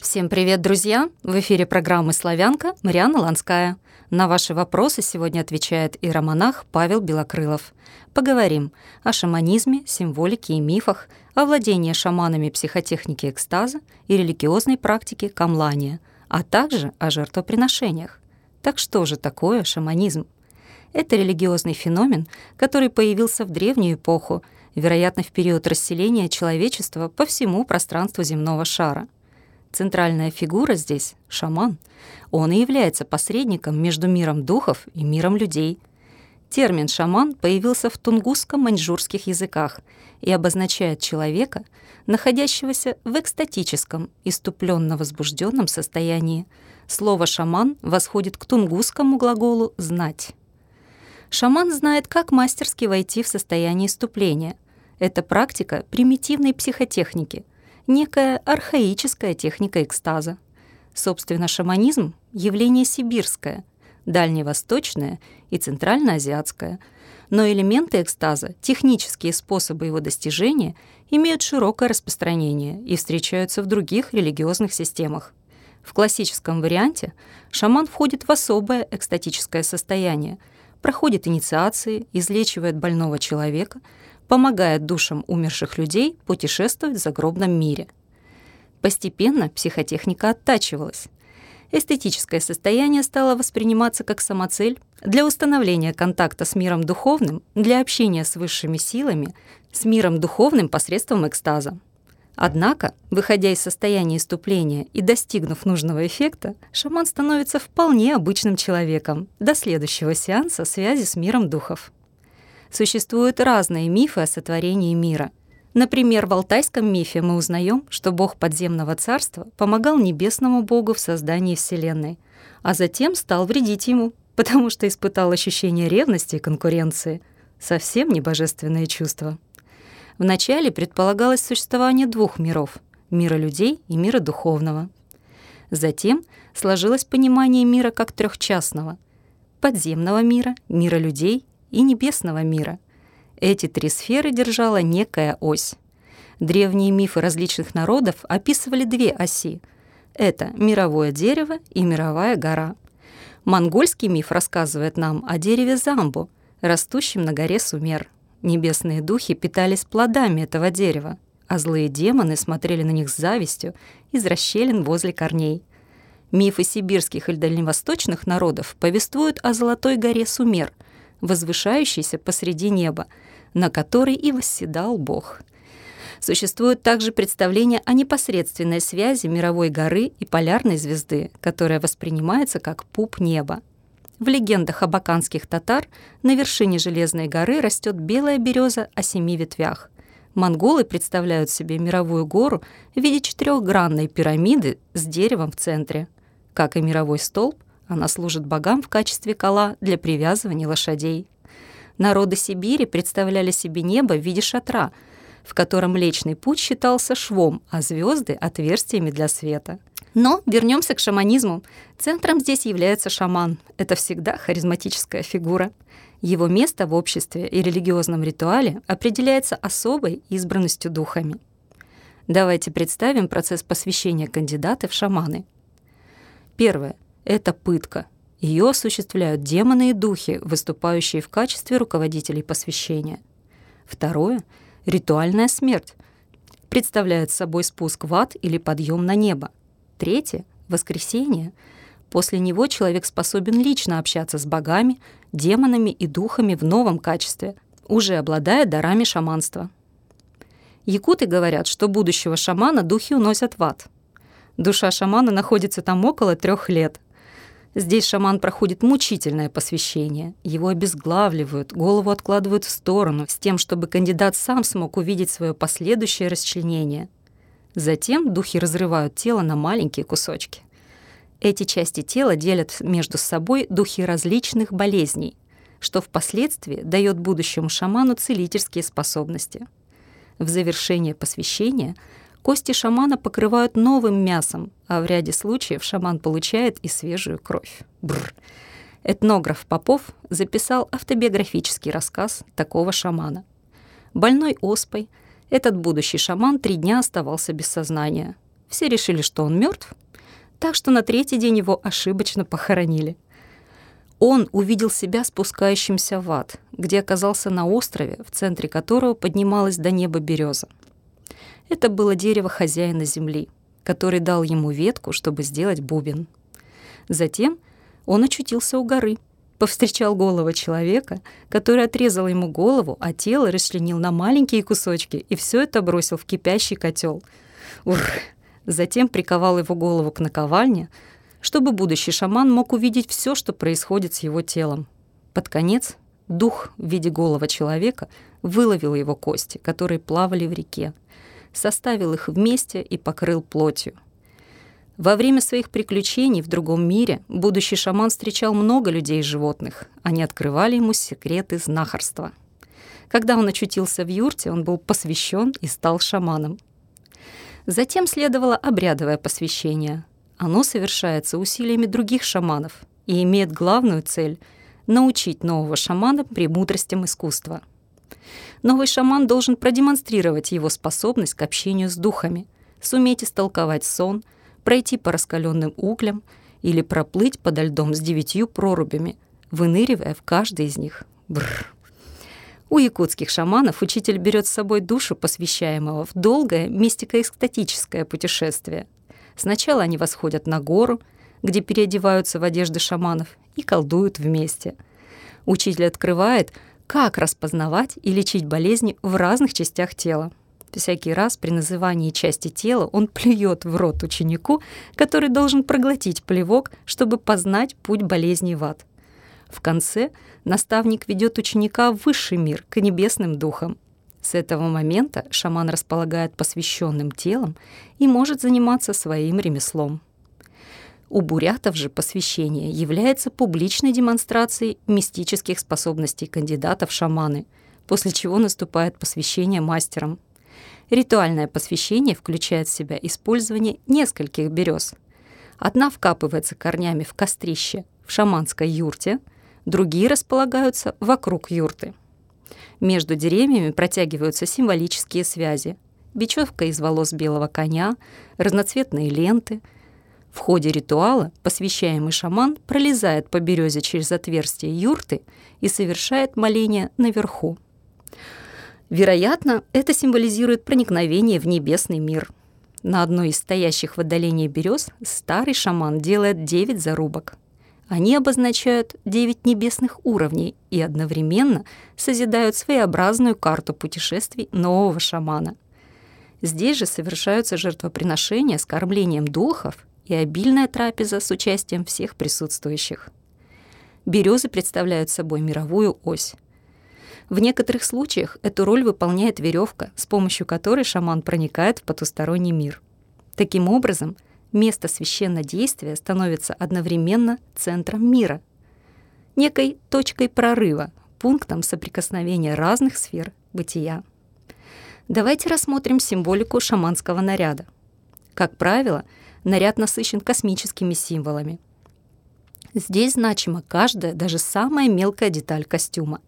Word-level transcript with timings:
Всем 0.00 0.30
привет, 0.30 0.62
друзья! 0.62 1.10
В 1.22 1.38
эфире 1.40 1.66
программы 1.66 2.14
«Славянка» 2.14 2.72
Мариана 2.82 3.18
Ланская. 3.18 3.76
На 4.08 4.28
ваши 4.28 4.54
вопросы 4.54 5.02
сегодня 5.02 5.42
отвечает 5.42 5.98
иеромонах 6.00 6.64
Павел 6.72 7.02
Белокрылов. 7.02 7.74
Поговорим 8.14 8.72
о 9.02 9.12
шаманизме, 9.12 9.82
символике 9.84 10.54
и 10.54 10.60
мифах, 10.60 11.06
о 11.34 11.44
владении 11.44 11.92
шаманами 11.92 12.48
психотехники 12.48 13.28
экстаза 13.28 13.80
и 14.08 14.16
религиозной 14.16 14.78
практике 14.78 15.28
камлания, 15.28 16.00
а 16.28 16.44
также 16.44 16.92
о 16.98 17.10
жертвоприношениях. 17.10 18.20
Так 18.62 18.78
что 18.78 19.04
же 19.04 19.16
такое 19.16 19.64
шаманизм? 19.64 20.26
Это 20.94 21.16
религиозный 21.16 21.74
феномен, 21.74 22.26
который 22.56 22.88
появился 22.88 23.44
в 23.44 23.50
древнюю 23.50 23.96
эпоху, 23.96 24.42
вероятно, 24.74 25.22
в 25.22 25.30
период 25.30 25.66
расселения 25.66 26.30
человечества 26.30 27.08
по 27.08 27.26
всему 27.26 27.66
пространству 27.66 28.24
земного 28.24 28.64
шара. 28.64 29.06
Центральная 29.72 30.30
фигура 30.30 30.74
здесь— 30.74 31.14
шаман. 31.28 31.78
Он 32.30 32.50
и 32.50 32.60
является 32.60 33.04
посредником 33.04 33.80
между 33.80 34.08
миром 34.08 34.44
духов 34.44 34.86
и 34.94 35.04
миром 35.04 35.36
людей. 35.36 35.78
Термин 36.48 36.88
«шаман» 36.88 37.34
появился 37.34 37.88
в 37.88 37.96
тунгусском-маньчжурских 37.96 39.28
языках 39.28 39.80
и 40.20 40.32
обозначает 40.32 40.98
человека, 40.98 41.64
находящегося 42.06 42.96
в 43.04 43.18
экстатическом, 43.18 44.10
иступленно 44.24 44.96
возбужденном 44.96 45.68
состоянии. 45.68 46.46
Слово 46.88 47.26
«шаман» 47.26 47.76
восходит 47.82 48.36
к 48.36 48.46
тунгусскому 48.46 49.16
глаголу 49.16 49.72
«знать». 49.76 50.34
Шаман 51.30 51.72
знает, 51.72 52.08
как 52.08 52.32
мастерски 52.32 52.86
войти 52.86 53.22
в 53.22 53.28
состояние 53.28 53.86
иступления. 53.86 54.56
Это 54.98 55.22
практика 55.22 55.84
примитивной 55.90 56.52
психотехники, 56.52 57.44
некая 57.86 58.38
архаическая 58.38 59.34
техника 59.34 59.82
экстаза. 59.82 60.38
Собственно, 60.94 61.48
шаманизм— 61.48 62.14
явление 62.32 62.84
сибирское, 62.84 63.64
дальневосточное 64.06 65.20
и 65.50 65.58
центральноазиатское, 65.58 66.78
но 67.30 67.46
элементы 67.48 68.02
экстаза, 68.02 68.54
технические 68.60 69.32
способы 69.32 69.86
его 69.86 70.00
достижения 70.00 70.74
имеют 71.10 71.42
широкое 71.42 71.88
распространение 71.88 72.80
и 72.82 72.96
встречаются 72.96 73.62
в 73.62 73.66
других 73.66 74.12
религиозных 74.12 74.72
системах. 74.72 75.32
В 75.82 75.92
классическом 75.94 76.60
варианте 76.60 77.12
шаман 77.50 77.86
входит 77.86 78.24
в 78.24 78.32
особое 78.32 78.86
экстатическое 78.90 79.62
состояние— 79.62 80.38
проходит 80.80 81.26
инициации, 81.26 82.06
излечивает 82.12 82.76
больного 82.76 83.18
человека, 83.18 83.80
помогает 84.30 84.86
душам 84.86 85.24
умерших 85.26 85.76
людей 85.76 86.16
путешествовать 86.24 86.96
в 86.96 87.00
загробном 87.00 87.50
мире. 87.50 87.88
Постепенно 88.80 89.48
психотехника 89.48 90.30
оттачивалась. 90.30 91.06
Эстетическое 91.72 92.38
состояние 92.38 93.02
стало 93.02 93.34
восприниматься 93.34 94.04
как 94.04 94.20
самоцель 94.20 94.78
для 95.04 95.26
установления 95.26 95.92
контакта 95.92 96.44
с 96.44 96.54
миром 96.54 96.84
духовным, 96.84 97.42
для 97.56 97.80
общения 97.80 98.24
с 98.24 98.36
высшими 98.36 98.76
силами, 98.76 99.34
с 99.72 99.84
миром 99.84 100.20
духовным 100.20 100.68
посредством 100.68 101.26
экстаза. 101.26 101.76
Однако, 102.36 102.94
выходя 103.10 103.50
из 103.50 103.60
состояния 103.60 104.18
иступления 104.18 104.86
и 104.92 105.00
достигнув 105.00 105.66
нужного 105.66 106.06
эффекта, 106.06 106.54
шаман 106.70 107.06
становится 107.06 107.58
вполне 107.58 108.14
обычным 108.14 108.54
человеком 108.54 109.26
до 109.40 109.56
следующего 109.56 110.14
сеанса 110.14 110.64
связи 110.64 111.02
с 111.02 111.16
миром 111.16 111.50
духов. 111.50 111.90
Существуют 112.70 113.40
разные 113.40 113.88
мифы 113.88 114.20
о 114.20 114.26
сотворении 114.26 114.94
мира. 114.94 115.32
Например, 115.74 116.26
в 116.26 116.32
алтайском 116.32 116.92
мифе 116.92 117.20
мы 117.20 117.36
узнаем, 117.36 117.84
что 117.88 118.12
бог 118.12 118.36
подземного 118.36 118.94
царства 118.96 119.48
помогал 119.56 119.98
небесному 119.98 120.62
богу 120.62 120.94
в 120.94 120.98
создании 120.98 121.54
Вселенной, 121.54 122.18
а 122.62 122.74
затем 122.74 123.14
стал 123.14 123.46
вредить 123.46 123.88
ему, 123.88 124.12
потому 124.36 124.70
что 124.70 124.86
испытал 124.86 125.30
ощущение 125.30 125.88
ревности 125.88 126.36
и 126.36 126.40
конкуренции. 126.40 127.22
Совсем 127.58 128.08
не 128.08 128.20
божественное 128.20 128.86
чувство. 128.86 129.38
Вначале 130.18 130.70
предполагалось 130.70 131.40
существование 131.40 132.06
двух 132.06 132.38
миров— 132.38 132.78
мира 133.10 133.36
людей 133.36 133.80
и 133.88 133.96
мира 133.96 134.18
духовного. 134.18 134.88
Затем 135.70 136.24
сложилось 136.54 137.04
понимание 137.04 137.64
мира 137.64 137.90
как 137.90 138.12
трехчастного— 138.12 138.98
подземного 139.60 140.22
мира, 140.22 140.54
мира 140.68 140.96
людей 140.96 141.44
и 141.70 141.82
небесного 141.82 142.42
мира. 142.42 142.78
Эти 143.36 143.66
три 143.66 143.88
сферы 143.88 144.32
держала 144.32 144.82
некая 144.82 145.36
ось. 145.40 145.74
Древние 146.38 146.90
мифы 146.90 147.20
различных 147.20 147.74
народов 147.74 148.16
описывали 148.28 148.84
две 148.84 149.10
оси— 149.10 149.60
это 150.14 150.50
мировое 150.54 151.12
дерево 151.12 151.58
и 151.70 151.82
мировая 151.82 152.36
гора. 152.36 152.74
Монгольский 153.44 154.08
миф 154.08 154.32
рассказывает 154.32 154.96
нам 154.96 155.24
о 155.26 155.38
дереве 155.38 155.76
Замбу, 155.76 156.28
растущем 156.60 157.22
на 157.22 157.32
горе 157.32 157.58
Сумер— 157.58 158.08
Небесные 158.42 159.02
духи 159.02 159.34
питались 159.34 159.84
плодами 159.84 160.42
этого 160.42 160.70
дерева, 160.70 161.18
а 161.46 161.58
злые 161.58 161.88
демоны 161.88 162.36
смотрели 162.36 162.82
на 162.82 162.90
них 162.90 163.10
с 163.10 163.16
завистью 163.16 163.74
из 164.12 164.24
расщелин 164.24 164.82
возле 164.82 165.12
корней. 165.12 165.62
Мифы 166.32 166.64
сибирских 166.64 167.28
и 167.28 167.34
дальневосточных 167.34 168.26
народов 168.26 168.76
повествуют 168.80 169.40
о 169.42 169.52
Золотой 169.52 169.96
горе 169.96 170.24
Сумер, 170.24 170.72
возвышающейся 171.20 172.18
посреди 172.18 172.70
неба, 172.70 173.06
на 173.54 173.70
которой 173.70 174.14
и 174.14 174.32
восседал 174.32 174.98
Бог. 174.98 175.42
Существует 176.20 176.82
также 176.82 177.12
представление 177.12 177.80
о 177.86 177.94
непосредственной 177.94 178.80
связи 178.80 179.26
мировой 179.26 179.70
горы 179.70 180.12
и 180.18 180.26
полярной 180.26 180.76
звезды, 180.76 181.30
которая 181.40 181.80
воспринимается 181.80 182.60
как 182.60 182.84
пуп 182.84 183.20
неба. 183.20 183.62
В 184.18 184.28
легендах 184.28 184.82
абаканских 184.82 185.46
татар 185.46 185.88
на 186.22 186.34
вершине 186.34 186.78
Железной 186.78 187.26
горы 187.26 187.62
растет 187.62 187.96
белая 187.96 188.36
береза 188.36 188.88
о 188.94 189.02
семи 189.02 189.38
ветвях. 189.38 189.90
Монголы 190.34 190.84
представляют 190.84 191.48
себе 191.48 191.78
мировую 191.78 192.26
гору 192.26 192.62
в 192.94 193.00
виде 193.00 193.20
четырехгранной 193.20 194.08
пирамиды 194.08 194.78
с 194.92 195.06
деревом 195.06 195.50
в 195.50 195.56
центре. 195.56 196.06
Как 196.52 196.76
и 196.76 196.82
мировой 196.82 197.18
столб, 197.18 197.56
она 197.90 198.06
служит 198.06 198.46
богам 198.46 198.82
в 198.82 198.88
качестве 198.88 199.34
кола 199.34 199.76
для 199.80 199.98
привязывания 199.98 200.68
лошадей. 200.68 201.26
Народы 201.98 202.36
Сибири 202.36 202.86
представляли 202.86 203.50
себе 203.50 203.82
небо 203.82 204.14
в 204.14 204.20
виде 204.20 204.40
шатра, 204.40 204.92
в 205.42 205.54
котором 205.54 205.94
Млечный 205.94 206.36
Путь 206.36 206.60
считался 206.60 207.16
швом, 207.16 207.62
а 207.68 207.82
звезды— 207.82 208.32
отверстиями 208.40 209.10
для 209.10 209.26
света. 209.26 209.80
Но 210.14 210.40
вернемся 210.46 210.94
к 210.94 211.00
шаманизму. 211.00 211.64
Центром 211.98 212.38
здесь 212.38 212.64
является 212.64 213.10
шаман. 213.10 213.58
Это 213.76 213.96
всегда 213.96 214.36
харизматическая 214.36 215.24
фигура. 215.24 215.72
Его 216.20 216.46
место 216.46 216.86
в 216.86 216.94
обществе 216.94 217.48
и 217.48 217.60
религиозном 217.60 218.22
ритуале 218.22 218.82
определяется 218.86 219.56
особой 219.56 220.22
избранностью 220.28 220.92
духами. 220.92 221.38
Давайте 222.28 222.70
представим 222.70 223.26
процесс 223.26 223.64
посвящения 223.64 224.28
кандидата 224.28 224.86
в 224.86 224.92
шаманы. 224.92 225.44
Первое— 226.56 226.94
это 227.30 227.52
пытка. 227.52 228.06
Ее 228.40 228.70
осуществляют 228.70 229.44
демоны 229.44 229.90
и 229.90 229.92
духи, 229.92 230.40
выступающие 230.42 231.22
в 231.22 231.28
качестве 231.28 231.76
руководителей 231.76 232.42
посвящения. 232.42 233.20
Второе— 233.86 234.42
ритуальная 234.86 235.46
смерть. 235.46 235.94
Представляет 236.70 237.30
собой 237.30 237.62
спуск 237.62 238.04
в 238.04 238.14
ад 238.14 238.34
или 238.42 238.58
подъем 238.58 239.06
на 239.06 239.14
небо. 239.14 239.50
Третье— 239.96 240.44
воскресенье. 240.68 241.52
После 242.10 242.40
него 242.40 242.66
человек 242.66 243.04
способен 243.04 243.62
лично 243.62 244.00
общаться 244.00 244.36
с 244.36 244.44
богами, 244.44 244.98
демонами 245.32 245.90
и 245.90 246.08
духами 246.08 246.56
в 246.56 246.64
новом 246.64 246.98
качестве, 246.98 247.54
уже 247.86 248.16
обладая 248.16 248.66
дарами 248.66 249.04
шаманства. 249.04 249.70
Якуты 250.84 251.26
говорят, 251.26 251.68
что 251.68 251.86
будущего 251.86 252.36
шамана 252.36 252.82
духи 252.82 253.14
уносят 253.14 253.56
в 253.56 253.62
ад. 253.62 253.86
Душа 254.56 254.90
шамана 254.90 255.30
находится 255.30 255.80
там 255.80 256.04
около 256.04 256.34
трех 256.34 256.68
лет. 256.68 256.98
Здесь 257.74 258.06
шаман 258.06 258.40
проходит 258.40 258.82
мучительное 258.82 259.48
посвящение. 259.48 260.34
Его 260.42 260.68
обезглавливают, 260.68 261.72
голову 261.72 262.10
откладывают 262.10 262.64
в 262.64 262.70
сторону, 262.70 263.26
с 263.28 263.38
тем, 263.38 263.58
чтобы 263.58 263.86
кандидат 263.86 264.34
сам 264.34 264.64
смог 264.64 264.96
увидеть 264.96 265.30
свое 265.30 265.54
последующее 265.54 266.28
расчленение— 266.28 267.08
Затем 267.74 268.34
духи 268.34 268.58
разрывают 268.58 269.14
тело 269.14 269.42
на 269.42 269.54
маленькие 269.54 270.04
кусочки. 270.04 270.62
Эти 271.40 271.64
части 271.64 272.02
тела 272.02 272.36
делят 272.36 272.76
между 272.80 273.16
собой 273.16 273.66
духи 273.70 274.02
различных 274.02 274.72
болезней, 274.72 275.36
что 275.78 276.00
впоследствии 276.00 276.80
дает 276.82 277.18
будущему 277.18 277.68
шаману 277.68 278.14
целительские 278.14 278.82
способности. 278.82 279.66
В 280.38 280.48
завершение 280.48 281.14
посвящения 281.14 281.94
кости 282.42 282.72
шамана 282.72 283.16
покрывают 283.16 283.76
новым 283.76 284.24
мясом, 284.24 284.70
а 284.88 285.00
в 285.00 285.06
ряде 285.06 285.32
случаев 285.32 285.84
шаман 285.84 286.18
получает 286.18 286.78
и 286.78 286.88
свежую 286.88 287.38
кровь. 287.38 287.80
Бррр. 288.02 288.34
Этнограф 289.04 289.66
Попов 289.66 290.02
записал 290.28 290.88
автобиографический 290.92 291.90
рассказ 291.90 292.44
такого 292.54 292.92
шамана. 292.92 293.44
Больной 294.12 294.56
оспой— 294.60 295.08
этот 295.50 295.76
будущий 295.76 296.16
шаман 296.16 296.60
три 296.60 296.76
дня 296.76 297.00
оставался 297.00 297.52
без 297.52 297.66
сознания. 297.66 298.36
все 298.68 298.88
решили, 298.88 299.20
что 299.20 299.42
он 299.42 299.58
мертв, 299.58 299.92
так 300.60 300.76
что 300.76 300.92
на 300.92 301.02
третий 301.02 301.38
день 301.38 301.58
его 301.58 301.80
ошибочно 301.82 302.44
похоронили. 302.44 303.16
Он 304.20 304.48
увидел 304.52 304.90
себя 304.90 305.24
спускающимся 305.24 306.20
в 306.20 306.30
ад, 306.30 306.60
где 306.72 307.00
оказался 307.00 307.50
на 307.50 307.66
острове, 307.66 308.18
в 308.24 308.30
центре 308.30 308.68
которого 308.68 309.14
поднималась 309.14 309.76
до 309.76 309.90
неба 309.90 310.20
береза. 310.20 310.68
Это 311.70 311.88
было 311.88 312.14
дерево 312.14 312.48
хозяина 312.48 313.06
земли, 313.06 313.48
который 313.84 314.20
дал 314.20 314.42
ему 314.42 314.70
ветку, 314.70 315.12
чтобы 315.12 315.44
сделать 315.44 315.80
бубен. 315.80 316.26
Затем 317.08 317.58
он 318.06 318.24
очутился 318.24 318.78
у 318.78 318.84
горы, 318.84 319.18
повстречал 319.56 320.16
голову 320.16 320.52
человека, 320.52 321.20
который 321.48 321.84
отрезал 321.84 322.26
ему 322.26 322.48
голову, 322.48 322.96
а 322.98 323.12
тело 323.12 323.52
расчленил 323.52 323.98
на 323.98 324.10
маленькие 324.10 324.64
кусочки 324.64 325.24
и 325.28 325.36
все 325.36 325.62
это 325.62 325.80
бросил 325.80 326.16
в 326.16 326.24
кипящий 326.24 326.76
котел. 326.76 327.22
Ух! 327.84 328.00
Затем 328.66 329.08
приковал 329.08 329.58
его 329.58 329.74
голову 329.74 330.10
к 330.10 330.20
наковальне, 330.20 330.90
чтобы 331.40 331.72
будущий 331.72 332.10
шаман 332.10 332.50
мог 332.50 332.72
увидеть 332.72 333.08
все, 333.08 333.34
что 333.34 333.52
происходит 333.52 334.14
с 334.14 334.20
его 334.20 334.42
телом. 334.42 334.86
Под 335.34 335.48
конец 335.48 335.96
дух 336.28 336.70
в 336.76 336.86
виде 336.86 337.10
голого 337.10 337.46
человека 337.48 338.08
выловил 338.42 338.94
его 338.94 339.14
кости, 339.14 339.58
которые 339.58 339.98
плавали 339.98 340.46
в 340.46 340.52
реке, 340.52 340.92
составил 341.52 342.12
их 342.12 342.28
вместе 342.28 342.82
и 342.82 342.98
покрыл 342.98 343.42
плотью. 343.42 343.94
Во 344.96 345.16
время 345.16 345.40
своих 345.40 345.70
приключений 345.70 346.42
в 346.42 346.48
другом 346.48 346.86
мире 346.86 347.22
будущий 347.28 347.76
шаман 347.76 348.10
встречал 348.10 348.52
много 348.52 348.90
людей 348.90 349.20
и 349.20 349.22
животных. 349.22 349.86
Они 350.02 350.22
открывали 350.22 350.76
ему 350.76 350.92
секреты 350.92 351.56
знахарства. 351.58 352.32
Когда 353.08 353.36
он 353.38 353.48
очутился 353.48 354.04
в 354.04 354.08
юрте, 354.08 354.52
он 354.52 354.62
был 354.62 354.76
посвящен 354.76 355.54
и 355.60 355.66
стал 355.66 356.00
шаманом. 356.00 356.58
Затем 357.66 358.06
следовало 358.06 358.56
обрядовое 358.56 359.16
посвящение. 359.16 360.04
Оно 360.36 360.62
совершается 360.62 361.38
усилиями 361.38 361.86
других 361.86 362.22
шаманов 362.22 362.82
и 363.06 363.22
имеет 363.22 363.52
главную 363.52 364.02
цель— 364.02 364.38
научить 364.86 365.44
нового 365.44 365.76
шамана 365.76 366.24
премудростям 366.24 367.04
искусства. 367.04 367.62
Новый 368.62 368.86
шаман 368.86 369.26
должен 369.26 369.56
продемонстрировать 369.56 370.52
его 370.52 370.68
способность 370.68 371.34
к 371.34 371.42
общению 371.42 371.88
с 371.88 371.96
духами, 371.96 372.46
суметь 372.80 373.24
истолковать 373.24 373.84
сон, 373.84 374.22
пройти 374.64 374.96
по 374.96 375.12
раскаленным 375.12 375.74
углям 375.76 376.22
или 376.62 376.82
проплыть 376.82 377.38
подо 377.38 377.62
льдом 377.62 377.94
с 377.94 378.00
девятью 378.00 378.46
прорубями, 378.46 379.16
выныривая 379.50 380.14
в 380.14 380.22
каждой 380.22 380.66
из 380.66 380.76
них. 380.76 381.04
Бррр. 381.28 381.74
У 382.68 382.78
якутских 382.78 383.30
шаманов 383.30 383.82
учитель 383.82 384.18
берет 384.18 384.46
с 384.46 384.50
собой 384.50 384.80
душу 384.80 385.16
посвящаемого 385.16 386.04
в 386.04 386.10
долгое 386.14 386.68
мистико-экстатическое 386.68 388.04
путешествие. 388.04 388.86
Сначала 389.34 389.82
они 389.82 389.96
восходят 389.96 390.46
на 390.46 390.60
гору, 390.60 391.00
где 391.42 391.62
переодеваются 391.62 392.38
в 392.38 392.44
одежды 392.44 392.78
шаманов 392.78 393.36
и 393.56 393.62
колдуют 393.62 394.20
вместе. 394.20 394.76
Учитель 395.46 395.86
открывает, 395.86 396.52
как 396.90 397.18
распознавать 397.18 398.00
и 398.02 398.12
лечить 398.12 398.44
болезни 398.44 398.96
в 399.00 399.14
разных 399.14 399.54
частях 399.54 399.94
тела. 399.94 400.32
Всякий 400.72 401.14
раз 401.14 401.36
при 401.36 401.50
назывании 401.50 402.10
части 402.10 402.48
тела 402.48 402.84
он 402.86 403.06
плюет 403.06 403.64
в 403.64 403.76
рот 403.76 404.02
ученику, 404.02 404.60
который 404.96 405.28
должен 405.28 405.62
проглотить 405.62 406.24
плевок, 406.24 406.72
чтобы 406.84 407.16
познать 407.16 407.76
путь 407.76 408.02
болезни 408.02 408.56
в 408.56 408.64
ад. 408.64 408.84
В 409.48 409.60
конце 409.60 410.10
наставник 410.44 411.06
ведет 411.06 411.38
ученика 411.38 411.92
в 411.92 412.04
высший 412.06 412.38
мир, 412.38 412.64
к 412.68 412.80
небесным 412.80 413.38
духам. 413.38 413.78
С 414.20 414.34
этого 414.34 414.68
момента 414.68 415.26
шаман 415.30 415.70
располагает 415.70 416.34
посвященным 416.34 417.12
телом 417.12 417.54
и 418.00 418.08
может 418.08 418.40
заниматься 418.40 418.94
своим 418.94 419.38
ремеслом. 419.38 420.00
У 421.10 421.20
бурятов 421.20 421.76
же 421.76 421.90
посвящение 421.90 422.70
является 422.70 423.30
публичной 423.30 423.92
демонстрацией 423.92 424.78
мистических 424.86 425.58
способностей 425.58 426.26
кандидатов 426.26 426.88
в 426.88 426.92
шаманы, 426.94 427.44
после 427.86 428.10
чего 428.12 428.38
наступает 428.38 428.96
посвящение 428.96 429.60
мастерам. 429.60 430.18
Ритуальное 430.88 431.48
посвящение 431.48 432.16
включает 432.16 432.68
в 432.68 432.72
себя 432.72 432.98
использование 433.02 433.78
нескольких 433.86 434.50
берез. 434.50 434.94
Одна 435.58 435.90
вкапывается 435.90 436.54
корнями 436.54 437.04
в 437.04 437.12
кострище 437.12 437.84
в 438.06 438.10
шаманской 438.10 438.70
юрте– 438.70 439.18
другие 439.66 440.08
располагаются 440.08 440.94
вокруг 441.00 441.50
юрты. 441.50 441.94
Между 442.80 443.14
деревьями 443.14 443.70
протягиваются 443.70 444.46
символические 444.46 445.24
связи. 445.24 445.76
Бечевка 446.14 446.64
из 446.64 446.80
волос 446.80 447.12
белого 447.12 447.46
коня, 447.46 447.96
разноцветные 448.36 449.10
ленты. 449.10 449.60
В 450.32 450.38
ходе 450.38 450.70
ритуала 450.70 451.32
посвящаемый 451.42 452.12
шаман 452.12 452.56
пролезает 452.66 453.28
по 453.28 453.40
березе 453.40 453.80
через 453.80 454.12
отверстие 454.12 454.78
юрты 454.78 455.22
и 455.60 455.68
совершает 455.68 456.36
моление 456.36 456.90
наверху. 456.96 457.58
Вероятно, 458.88 459.62
это 459.72 459.94
символизирует 459.94 460.64
проникновение 460.64 461.40
в 461.40 461.46
небесный 461.46 461.98
мир. 461.98 462.30
На 462.82 463.02
одной 463.02 463.28
из 463.28 463.36
стоящих 463.36 463.96
в 463.96 464.00
отдалении 464.00 464.48
берез 464.48 464.88
старый 465.04 465.54
шаман 465.54 465.98
делает 465.98 466.44
девять 466.44 466.80
зарубок– 466.80 467.34
они 467.90 468.14
обозначают 468.14 468.94
девять 469.04 469.44
небесных 469.44 469.98
уровней 470.06 470.54
и 470.70 470.80
одновременно 470.80 471.64
созидают 471.96 472.54
своеобразную 472.54 473.34
карту 473.34 473.74
путешествий 473.74 474.48
нового 474.52 475.00
шамана. 475.00 475.56
Здесь 476.40 476.76
же 476.76 476.86
совершаются 476.86 477.56
жертвоприношения 477.56 478.58
с 478.58 478.64
кормлением 478.64 479.26
духов 479.26 479.88
и 480.10 480.14
обильная 480.14 480.66
трапеза 480.66 481.20
с 481.20 481.30
участием 481.30 481.84
всех 481.84 482.16
присутствующих. 482.16 483.10
Березы 484.06 484.48
представляют 484.48 485.08
собой 485.08 485.40
мировую 485.40 485.98
ось. 486.02 486.34
В 487.28 487.38
некоторых 487.38 487.84
случаях 487.84 488.36
эту 488.42 488.64
роль 488.64 488.82
выполняет 488.82 489.38
веревка, 489.38 489.92
с 489.94 490.06
помощью 490.06 490.46
которой 490.46 490.82
шаман 490.82 491.22
проникает 491.22 491.78
в 491.78 491.82
потусторонний 491.84 492.50
мир. 492.50 492.82
Таким 493.36 493.68
образом, 493.68 494.16
место 494.50 494.88
священнодействия 494.88 495.94
становится 495.94 496.54
одновременно 496.54 497.38
центром 497.54 498.10
мира, 498.10 498.42
некой 499.36 499.78
точкой 499.90 500.28
прорыва, 500.28 500.90
пунктом 501.20 501.62
соприкосновения 501.62 502.54
разных 502.54 502.98
сфер 502.98 503.32
бытия. 503.52 504.02
Давайте 505.06 505.48
рассмотрим 505.48 506.00
символику 506.00 506.58
шаманского 506.58 507.20
наряда. 507.20 507.66
Как 508.34 508.56
правило, 508.56 509.04
наряд 509.44 509.78
насыщен 509.78 510.20
космическими 510.20 510.94
символами. 510.94 511.58
Здесь 512.74 513.14
значима 513.14 513.62
каждая, 513.66 514.14
даже 514.14 514.38
самая 514.38 514.88
мелкая 514.88 515.30
деталь 515.30 515.64
костюма. 515.64 516.20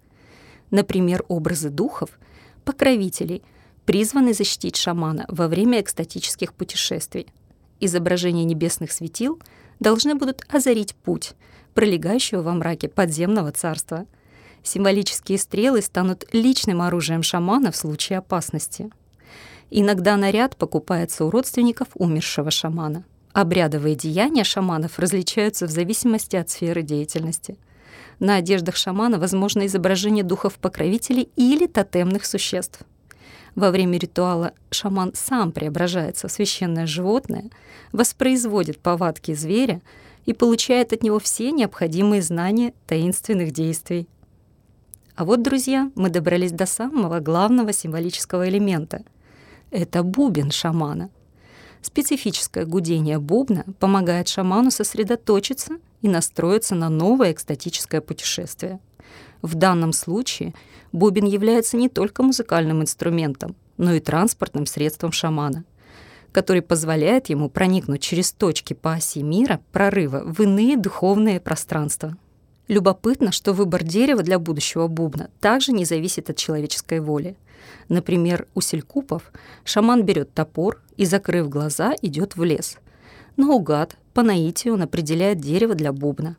Например, 0.71 1.25
образы 1.29 1.71
духов, 1.71 2.19
покровителей, 2.65 3.43
призваны 3.85 4.35
защитить 4.35 4.77
шамана 4.77 5.27
во 5.29 5.49
время 5.49 5.81
экстатических 5.81 6.55
путешествий– 6.55 7.27
изображения 7.85 8.45
небесных 8.45 8.93
светил 8.93 9.41
должны 9.81 10.15
будут 10.15 10.45
озарить 10.49 10.95
путь, 10.95 11.33
пролегающего 11.75 12.41
во 12.43 12.53
мраке 12.53 12.89
подземного 12.89 13.51
царства. 13.53 14.07
Символические 14.63 15.39
стрелы 15.39 15.83
станут 15.83 16.25
личным 16.33 16.81
оружием 16.81 17.23
шамана 17.25 17.73
в 17.73 17.77
случае 17.77 18.21
опасности. 18.21 18.91
Иногда 19.75 20.19
наряд 20.19 20.59
покупается 20.59 21.25
у 21.25 21.31
родственников 21.31 21.89
умершего 21.95 22.51
шамана. 22.51 23.05
Обрядовые 23.33 23.97
деяния 23.97 24.45
шаманов 24.45 24.99
различаются 24.99 25.67
в 25.67 25.71
зависимости 25.71 26.37
от 26.37 26.51
сферы 26.51 26.83
деятельности. 26.83 27.57
На 28.19 28.37
одеждах 28.37 28.77
шамана 28.77 29.19
возможно 29.19 29.65
изображение 29.65 30.25
духов-покровителей 30.25 31.31
или 31.37 31.67
тотемных 31.67 32.27
существ. 32.27 32.81
Во 33.55 33.71
время 33.71 33.97
ритуала 33.97 34.53
шаман 34.71 35.13
сам 35.15 35.53
преображается 35.53 36.29
в 36.29 36.33
священное 36.33 36.85
животное, 36.85 37.49
воспроизводит 37.93 38.79
повадки 38.79 39.33
зверя 39.33 39.81
и 40.27 40.35
получает 40.35 40.93
от 40.93 41.03
него 41.03 41.19
все 41.19 41.51
необходимые 41.51 42.21
знания 42.21 42.75
таинственных 42.87 43.53
действий. 43.53 44.07
А 45.17 45.25
вот, 45.25 45.41
друзья, 45.41 45.91
мы 45.95 46.11
добрались 46.11 46.53
до 46.53 46.67
самого 46.67 47.21
главного 47.21 47.73
символического 47.73 48.51
элемента. 48.51 49.03
Это 49.73 50.05
бубен 50.05 50.53
шамана. 50.53 51.11
Специфическое 51.81 52.65
гудение 52.65 53.19
бубна 53.19 53.65
помогает 53.81 54.29
шаману 54.29 54.71
сосредоточиться 54.71 55.79
и 56.01 56.09
настроиться 56.09 56.77
на 56.77 56.89
новое 56.89 57.33
экстатическое 57.33 58.01
путешествие. 58.01 58.79
В 59.43 59.57
данном 59.57 59.93
случае— 59.93 60.55
бубен 60.93 61.25
является 61.25 61.77
не 61.77 61.89
только 61.89 62.23
музыкальным 62.23 62.83
инструментом, 62.83 63.57
но 63.79 63.93
и 63.95 64.01
транспортным 64.01 64.67
средством 64.67 65.11
шамана, 65.11 65.65
который 66.31 66.63
позволяет 66.63 67.29
ему 67.29 67.49
проникнуть 67.49 68.03
через 68.03 68.33
точки 68.33 68.75
по 68.75 68.93
оси 68.93 69.23
мира 69.23 69.61
прорыва 69.73 70.23
в 70.25 70.41
иные 70.41 70.77
духовные 70.77 71.41
пространства. 71.41 72.17
Любопытно, 72.69 73.33
что 73.33 73.53
выбор 73.53 73.83
дерева 73.83 74.23
для 74.23 74.39
будущего 74.39 74.87
бубна 74.87 75.31
также 75.41 75.73
не 75.73 75.85
зависит 75.85 76.31
от 76.31 76.37
человеческой 76.37 77.01
воли. 77.01 77.37
Например, 77.89 78.47
у 78.55 78.61
селькупов 78.61 79.33
шаман 79.65 80.05
берет 80.05 80.33
топор 80.33 80.81
и, 80.97 81.05
закрыв 81.05 81.49
глаза, 81.49 81.95
идет 82.03 82.37
в 82.37 82.45
лес. 82.45 82.79
Наугад, 83.37 83.97
по 84.15 84.23
наитию 84.23 84.75
он 84.75 84.83
определяет 84.83 85.41
дерево 85.41 85.75
для 85.75 85.93
бубна. 85.93 86.37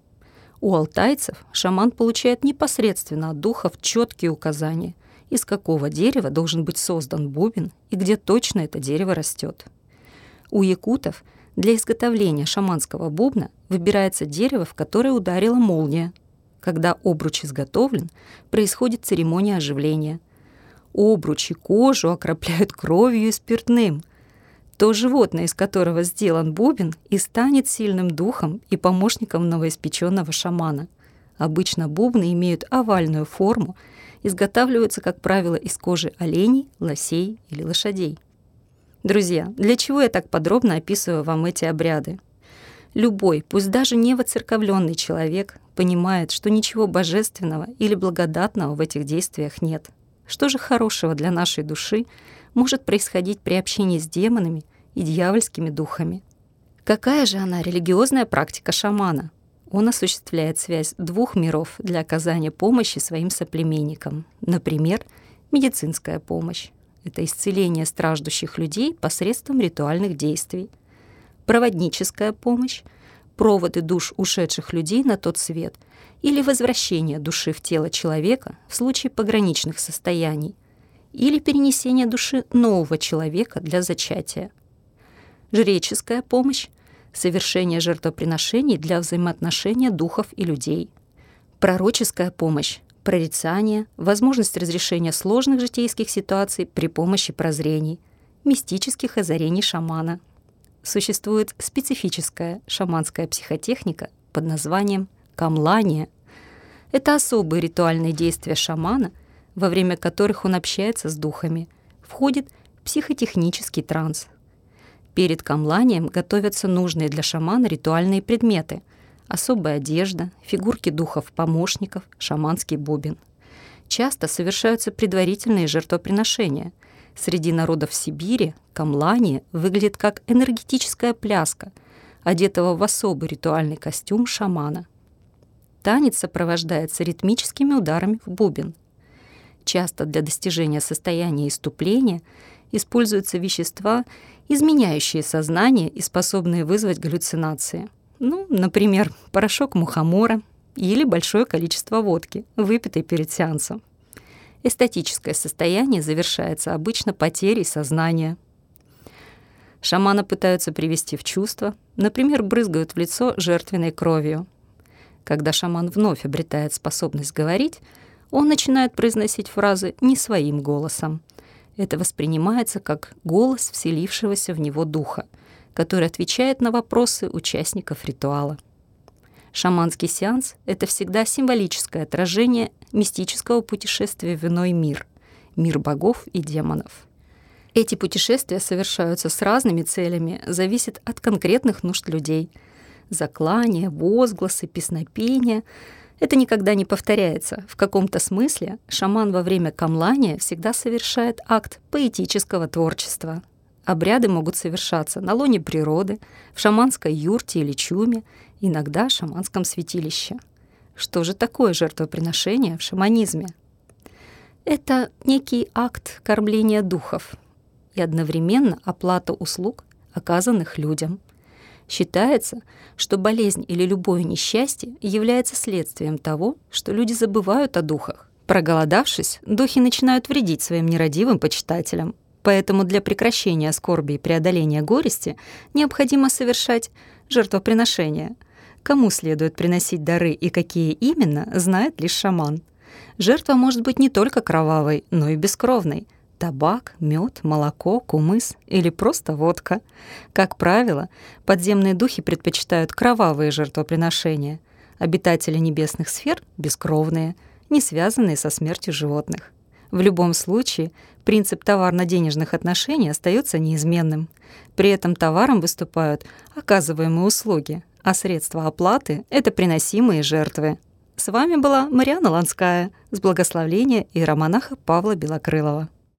У 0.61 0.73
алтайцев 0.75 1.43
шаман 1.51 1.91
получает 1.91 2.43
непосредственно 2.43 3.31
от 3.31 3.39
духов 3.39 3.73
четкие 3.81 4.31
указания, 4.31 4.95
из 5.29 5.43
какого 5.43 5.89
дерева 5.89 6.29
должен 6.29 6.63
быть 6.63 6.77
создан 6.77 7.29
бубен 7.29 7.71
и 7.89 7.95
где 7.95 8.15
точно 8.15 8.61
это 8.61 8.79
дерево 8.79 9.13
растет. 9.13 9.65
У 10.51 10.61
якутов 10.61 11.23
для 11.55 11.75
изготовления 11.75 12.45
шаманского 12.45 13.09
бубна 13.09 13.49
выбирается 13.69 14.25
дерево, 14.25 14.65
в 14.65 14.73
которое 14.73 15.11
ударила 15.11 15.55
молния. 15.55 16.11
Когда 16.59 16.97
обруч 17.03 17.45
изготовлен, 17.45 18.09
происходит 18.49 19.05
церемония 19.05 19.57
оживления. 19.57 20.19
Обруч 20.93 21.51
и 21.51 21.53
кожу 21.53 22.09
окропляют 22.09 22.73
кровью 22.73 23.27
и 23.27 23.31
спиртным. 23.31 24.03
То 24.77 24.93
животное, 24.93 25.43
из 25.43 25.53
которого 25.53 26.03
сделан 26.03 26.53
бубен, 26.53 26.93
и 27.09 27.17
станет 27.17 27.67
сильным 27.67 28.09
духом 28.09 28.61
и 28.69 28.77
помощником 28.77 29.47
новоиспеченного 29.49 30.31
шамана. 30.31 30.87
Обычно 31.37 31.87
бубны 31.87 32.33
имеют 32.33 32.63
овальную 32.69 33.25
форму, 33.25 33.75
изготавливаются, 34.23 35.01
как 35.01 35.21
правило, 35.21 35.55
из 35.55 35.77
кожи 35.77 36.13
оленей, 36.17 36.67
лосей 36.79 37.39
или 37.49 37.63
лошадей. 37.63 38.17
Друзья, 39.03 39.53
для 39.57 39.75
чего 39.75 40.01
я 40.01 40.07
так 40.07 40.29
подробно 40.29 40.77
описываю 40.77 41.23
вам 41.23 41.43
эти 41.43 41.65
обряды? 41.65 42.21
Любой, 42.93 43.43
пусть 43.47 43.69
даже 43.69 43.97
не 43.97 44.15
воцерковленный 44.15 44.95
человек, 44.95 45.57
понимает, 45.75 46.31
что 46.31 46.49
ничего 46.49 46.87
божественного 46.87 47.67
или 47.79 47.95
благодатного 47.95 48.75
в 48.75 48.79
этих 48.79 49.03
действиях 49.03 49.61
нет. 49.61 49.89
Что 50.25 50.47
же 50.47 50.57
хорошего 50.57 51.15
для 51.15 51.31
нашей 51.31 51.65
души 51.65 52.05
может 52.53 52.85
происходить 52.85 53.41
при 53.41 53.55
общении 53.55 53.99
с 53.99 54.07
демонами 54.07 54.63
и 54.95 55.01
дьявольскими 55.01 55.69
духами? 55.69 56.23
Какая 56.85 57.25
же 57.25 57.39
она 57.39 57.61
религиозная 57.61 58.25
практика 58.25 58.71
шамана? 58.71 59.31
Он 59.69 59.89
осуществляет 59.89 60.59
связь 60.59 60.93
двух 60.97 61.35
миров 61.35 61.75
для 61.79 61.99
оказания 61.99 62.51
помощи 62.51 62.99
своим 62.99 63.29
соплеменникам. 63.31 64.25
Например, 64.39 65.03
медицинская 65.51 66.19
помощь. 66.19 66.69
Это 67.03 67.23
исцеление 67.23 67.85
страждущих 67.85 68.57
людей 68.57 68.93
посредством 68.93 69.59
ритуальных 69.59 70.15
действий. 70.15 70.69
Проводническая 71.45 72.31
помощь— 72.31 72.83
проводы 73.35 73.81
душ 73.81 74.13
ушедших 74.15 74.73
людей 74.73 75.03
на 75.03 75.17
тот 75.17 75.37
свет 75.37 75.75
или 76.21 76.41
возвращение 76.41 77.19
души 77.19 77.51
в 77.51 77.61
тело 77.61 77.89
человека 77.89 78.57
в 78.67 78.75
случае 78.75 79.09
пограничных 79.09 79.79
состояний 79.79 80.55
или 81.11 81.39
перенесение 81.39 82.05
души 82.05 82.45
нового 82.53 82.97
человека 82.97 83.59
для 83.59 83.81
зачатия. 83.81 84.51
Жреческая 85.51 86.21
помощь— 86.21 86.67
совершение 87.13 87.79
жертвоприношений 87.79 88.77
для 88.77 88.99
взаимоотношения 88.99 89.91
духов 89.91 90.27
и 90.35 90.43
людей. 90.43 90.89
Пророческая 91.59 92.31
помощь 92.31 92.79
прорицание, 93.03 93.85
возможность 93.97 94.57
разрешения 94.57 95.11
сложных 95.11 95.59
житейских 95.59 96.09
ситуаций 96.09 96.65
при 96.65 96.87
помощи 96.87 97.33
прозрений, 97.33 97.99
мистических 98.43 99.17
озарений 99.17 99.61
шамана. 99.61 100.19
Существует 100.81 101.53
специфическая 101.59 102.61
шаманская 102.67 103.27
психотехника 103.27 104.09
под 104.31 104.45
названием 104.45 105.07
камлание. 105.35 106.09
Это 106.91 107.15
особые 107.15 107.61
ритуальные 107.61 108.13
действия 108.13 108.55
шамана, 108.55 109.11
во 109.55 109.69
время 109.69 109.97
которых 109.97 110.45
он 110.45 110.55
общается 110.55 111.09
с 111.09 111.15
духами, 111.15 111.67
входит 112.01 112.47
в 112.79 112.85
психотехнический 112.85 113.83
транс. 113.83 114.27
Перед 115.15 115.43
камланием 115.43 116.07
готовятся 116.07 116.67
нужные 116.67 117.07
для 117.07 117.21
шамана 117.21 117.67
ритуальные 117.67 118.21
предметы— 118.21 118.81
особая 119.27 119.77
одежда, 119.77 120.31
фигурки 120.41 120.89
духов-помощников, 120.89 122.03
шаманский 122.17 122.77
бубен. 122.77 123.17
Часто 123.87 124.27
совершаются 124.27 124.91
предварительные 124.91 125.67
жертвоприношения. 125.67 126.71
Среди 127.15 127.51
народов 127.51 127.93
Сибири 127.93 128.55
камлани 128.73 129.43
выглядит 129.51 129.97
как 129.97 130.23
энергетическая 130.27 131.13
пляска, 131.13 131.71
одетого 132.23 132.75
в 132.75 132.83
особый 132.83 133.29
ритуальный 133.29 133.75
костюм 133.75 134.25
шамана. 134.25 134.87
Танец 135.83 136.17
сопровождается 136.17 137.03
ритмическими 137.03 137.73
ударами 137.73 138.19
в 138.25 138.31
бубен. 138.31 138.73
Часто 139.65 140.05
для 140.05 140.21
достижения 140.21 140.81
состояния 140.81 141.47
иступления 141.47 142.21
используются 142.71 143.37
вещества, 143.37 144.05
изменяющие 144.47 145.23
сознание 145.23 145.89
и 145.89 146.01
способные 146.01 146.65
вызвать 146.65 146.99
галлюцинации– 146.99 147.89
ну, 148.23 148.47
например, 148.49 149.11
порошок 149.33 149.75
мухомора 149.75 150.41
или 150.77 151.03
большое 151.03 151.45
количество 151.45 152.01
водки, 152.01 152.45
выпитой 152.55 153.03
перед 153.03 153.29
сеансом. 153.29 153.81
Эстетическое 154.63 155.33
состояние 155.33 156.01
завершается 156.01 156.73
обычно 156.73 157.11
потерей 157.11 157.65
сознания. 157.65 158.37
Шамана 159.81 160.23
пытаются 160.23 160.71
привести 160.71 161.17
в 161.17 161.25
чувство, 161.25 161.75
например, 161.97 162.43
брызгают 162.43 162.93
в 162.93 162.97
лицо 162.97 163.33
жертвенной 163.35 163.91
кровью. 163.91 164.47
Когда 165.25 165.51
шаман 165.51 165.89
вновь 165.89 166.23
обретает 166.23 166.73
способность 166.73 167.33
говорить, 167.33 167.81
он 168.31 168.47
начинает 168.47 168.93
произносить 168.93 169.49
фразы 169.49 169.95
не 169.99 170.15
своим 170.15 170.61
голосом. 170.61 171.21
Это 171.75 171.99
воспринимается 171.99 172.79
как 172.79 173.15
голос 173.25 173.69
вселившегося 173.69 174.53
в 174.53 174.61
него 174.61 174.85
духа— 174.85 175.25
который 175.73 176.07
отвечает 176.07 176.61
на 176.61 176.71
вопросы 176.71 177.29
участников 177.29 178.05
ритуала. 178.05 178.57
Шаманский 179.51 180.07
сеанс— 180.07 180.55
это 180.65 180.85
всегда 180.87 181.25
символическое 181.25 182.03
отражение 182.03 182.71
мистического 182.91 183.61
путешествия 183.61 184.35
в 184.35 184.43
иной 184.45 184.71
мир, 184.71 185.05
мир 185.55 185.79
богов 185.79 186.25
и 186.33 186.39
демонов. 186.39 187.07
Эти 187.75 187.95
путешествия 187.95 188.59
совершаются 188.59 189.29
с 189.29 189.41
разными 189.41 189.83
целями, 189.83 190.41
зависят 190.45 191.01
от 191.05 191.19
конкретных 191.19 191.83
нужд 191.83 192.07
людей. 192.07 192.51
Заклания, 193.09 193.89
возгласы, 193.89 194.67
песнопения— 194.67 195.63
это 196.19 196.35
никогда 196.35 196.73
не 196.73 196.85
повторяется. 196.85 197.63
В 197.67 197.75
каком-то 197.75 198.19
смысле 198.19 198.77
шаман 198.87 199.31
во 199.31 199.43
время 199.43 199.71
камлания 199.71 200.37
всегда 200.37 200.73
совершает 200.73 201.41
акт 201.47 201.79
поэтического 201.91 202.67
творчества— 202.67 203.43
Обряды 203.85 204.29
могут 204.29 204.55
совершаться 204.55 205.19
на 205.19 205.33
лоне 205.33 205.59
природы, 205.59 206.19
в 206.53 206.59
шаманской 206.59 207.13
юрте 207.13 207.59
или 207.59 207.73
чуме, 207.73 208.23
иногда 208.61 209.07
в 209.07 209.11
шаманском 209.11 209.65
святилище. 209.65 210.37
Что 210.95 211.23
же 211.23 211.33
такое 211.33 211.73
жертвоприношение 211.73 212.77
в 212.77 212.81
шаманизме? 212.81 213.47
Это 214.63 215.09
некий 215.25 215.67
акт 215.73 216.21
кормления 216.23 216.81
духов 216.81 217.35
и 217.95 218.01
одновременно 218.01 218.79
оплата 218.85 219.33
услуг, 219.33 219.83
оказанных 220.13 220.77
людям. 220.77 221.19
Считается, 221.89 222.61
что 222.95 223.17
болезнь 223.17 223.65
или 223.67 223.85
любое 223.85 224.23
несчастье 224.23 224.93
является 225.01 225.55
следствием 225.55 226.17
того, 226.17 226.55
что 226.71 226.93
люди 226.93 227.11
забывают 227.11 227.75
о 227.75 227.81
духах. 227.81 228.29
Проголодавшись, 228.47 229.39
духи 229.45 229.79
начинают 229.79 230.29
вредить 230.29 230.61
своим 230.61 230.85
нерадивым 230.85 231.39
почитателям, 231.39 232.15
Поэтому 232.43 232.83
для 232.83 233.01
прекращения 233.01 233.71
скорби 233.71 234.13
и 234.13 234.17
преодоления 234.17 234.81
горести 234.81 235.37
необходимо 235.73 236.29
совершать 236.29 236.91
жертвоприношения. 237.29 238.35
Кому 238.83 239.09
следует 239.09 239.55
приносить 239.55 240.03
дары 240.03 240.31
и 240.31 240.49
какие 240.49 240.91
именно, 240.91 241.47
знает 241.55 241.99
лишь 242.01 242.11
шаман. 242.11 242.61
Жертва 243.17 243.53
может 243.53 243.81
быть 243.81 243.97
не 243.97 244.09
только 244.09 244.41
кровавой, 244.41 245.05
но 245.09 245.29
и 245.29 245.37
бескровной. 245.37 246.05
Табак, 246.37 246.95
мед, 246.99 247.39
молоко, 247.43 248.01
кумыс 248.01 248.57
или 248.67 248.89
просто 248.89 249.35
водка. 249.35 249.79
Как 250.33 250.57
правило, 250.57 251.07
подземные 251.45 251.93
духи 251.93 252.21
предпочитают 252.21 252.91
кровавые 252.91 253.51
жертвоприношения. 253.51 254.59
Обитатели 254.99 255.57
небесных 255.57 256.09
сфер— 256.09 256.43
бескровные, 256.57 257.37
не 257.69 257.79
связанные 257.79 258.35
со 258.35 258.49
смертью 258.49 258.93
животных. 258.93 259.53
В 259.93 260.01
любом 260.01 260.33
случае, 260.33 260.91
принцип 261.23 261.63
товарно-денежных 261.63 262.55
отношений 262.55 263.09
остается 263.09 263.59
неизменным. 263.59 264.27
При 264.75 264.89
этом 264.89 265.15
товаром 265.15 265.61
выступают 265.61 266.25
оказываемые 266.55 267.27
услуги, 267.27 267.83
а 268.01 268.15
средства 268.15 268.65
оплаты— 268.65 269.23
это 269.29 269.51
приносимые 269.51 270.23
жертвы. 270.23 270.79
С 271.15 271.31
вами 271.31 271.57
была 271.57 271.87
Мариана 271.89 272.31
Ланская 272.31 272.89
с 273.11 273.19
благословления 273.19 274.07
иеромонаха 274.15 274.77
Павла 274.77 275.13
Белокрылова. 275.13 275.89